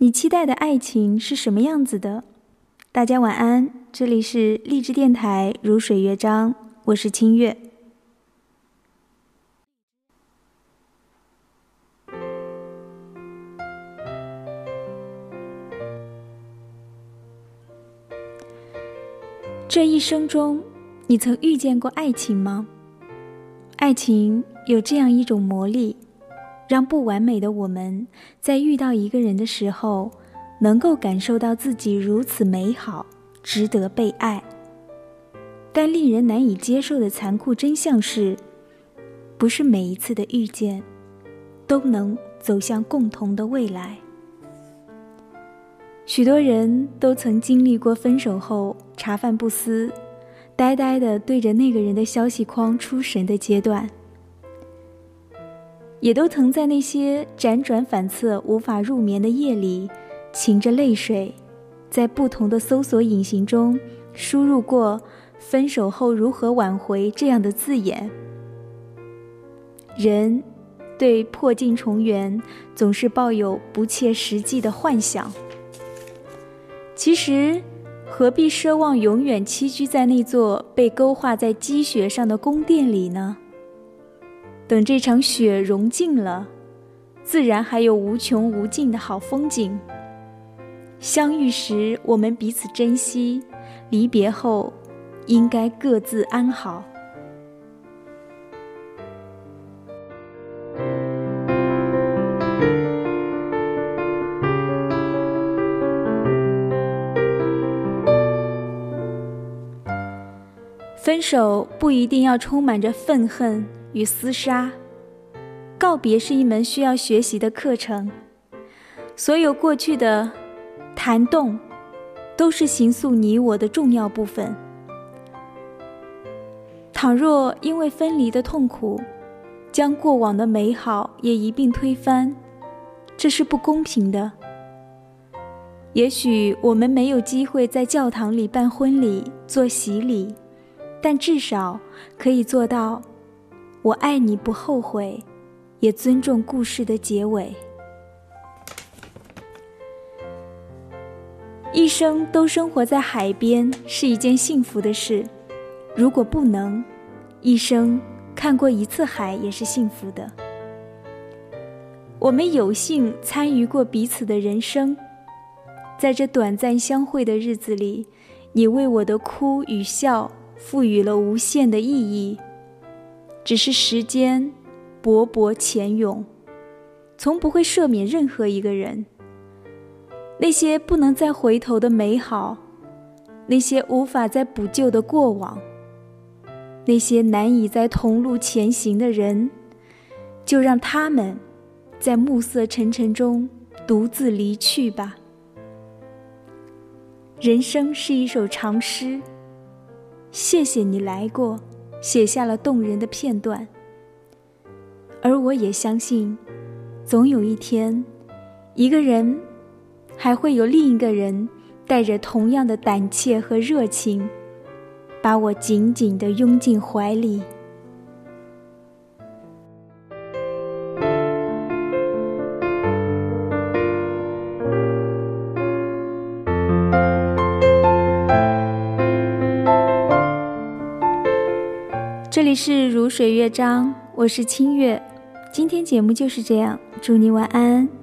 [0.00, 2.22] 你期待的爱情是什么样子的？
[2.92, 7.56] 大家晚安，这里是励志电台如水乐章，我是清月。
[19.68, 20.62] 这一生中，
[21.08, 22.68] 你曾遇见过爱情吗？
[23.78, 25.96] 爱情有这样一种魔力。
[26.68, 28.06] 让不完美的我们
[28.40, 30.10] 在遇到一个人的时候，
[30.60, 33.06] 能够感受到自己如此美好，
[33.42, 34.42] 值得被爱。
[35.72, 38.36] 但令人难以接受的残酷真相是，
[39.38, 40.82] 不是每一次的遇见，
[41.66, 43.96] 都能走向共同的未来。
[46.04, 49.92] 许多人都曾经历过分手后茶饭不思，
[50.56, 53.88] 呆呆的对着那个人的消息框出神的阶段。
[56.00, 59.88] 也都曾在那些辗转反侧、无法入眠的夜里，
[60.32, 61.34] 噙着泪水，
[61.90, 63.78] 在不同的搜索引擎中
[64.12, 65.00] 输入过
[65.38, 68.08] “分手后如何挽回”这样的字眼。
[69.96, 70.42] 人
[70.96, 72.40] 对破镜重圆
[72.76, 75.32] 总是抱有不切实际的幻想。
[76.94, 77.60] 其实，
[78.08, 83.36] 何必奢望永远栖居在那座被勾画在积雪上的宫殿里呢？
[84.68, 86.46] 等这场雪融尽了，
[87.22, 89.80] 自然还有无穷无尽的好风景。
[91.00, 93.42] 相遇时我们彼此珍惜，
[93.88, 94.70] 离别后
[95.26, 96.84] 应该各自安好。
[110.96, 113.66] 分手不一定要充满着愤恨。
[113.92, 114.70] 与厮杀，
[115.78, 118.10] 告别是一门需要学习的课程。
[119.16, 120.30] 所有过去的
[120.94, 121.58] 弹动，
[122.36, 124.54] 都是形塑你我的重要部分。
[126.92, 129.00] 倘若因为分离的痛苦，
[129.72, 132.34] 将过往的美好也一并推翻，
[133.16, 134.30] 这是不公平的。
[135.94, 140.34] 也许我们没有机会在教堂里办婚礼、做洗礼，
[141.02, 141.80] 但至少
[142.18, 143.00] 可以做到。
[143.88, 145.18] 我爱你不后悔，
[145.80, 147.54] 也尊重故事的结尾。
[151.72, 155.24] 一生都生活在海边是一件幸福的事，
[155.96, 156.84] 如果不能，
[157.40, 157.98] 一生
[158.34, 160.30] 看过一次海也是幸福的。
[162.18, 164.94] 我们有幸参与过彼此的人生，
[165.98, 168.06] 在这短暂相会的日子里，
[168.52, 172.36] 你为我的哭与笑赋予了无限的意义。
[173.48, 174.52] 只是时间
[175.02, 176.22] 勃勃潜涌，
[177.16, 179.06] 从不会赦免任何一个人。
[180.38, 182.58] 那些不能再回头的美好，
[183.46, 185.58] 那些无法再补救的过往，
[186.84, 189.48] 那些难以在同路前行的人，
[190.44, 191.34] 就让他们
[191.98, 193.48] 在暮色沉沉中
[193.86, 195.16] 独自离去吧。
[197.40, 199.18] 人生是一首长诗，
[200.30, 201.58] 谢谢你来过。
[202.00, 203.66] 写下了动人的片段，
[205.20, 206.36] 而我也相信，
[207.04, 208.04] 总有一天，
[208.74, 209.38] 一个人
[210.16, 211.48] 还会有另一个人，
[211.86, 214.28] 带着同样的胆怯和热情，
[215.20, 217.42] 把我紧紧地拥进怀里。
[232.48, 235.02] 里是如水乐章，我是清月，
[235.52, 237.97] 今天节目就是这样，祝你晚安。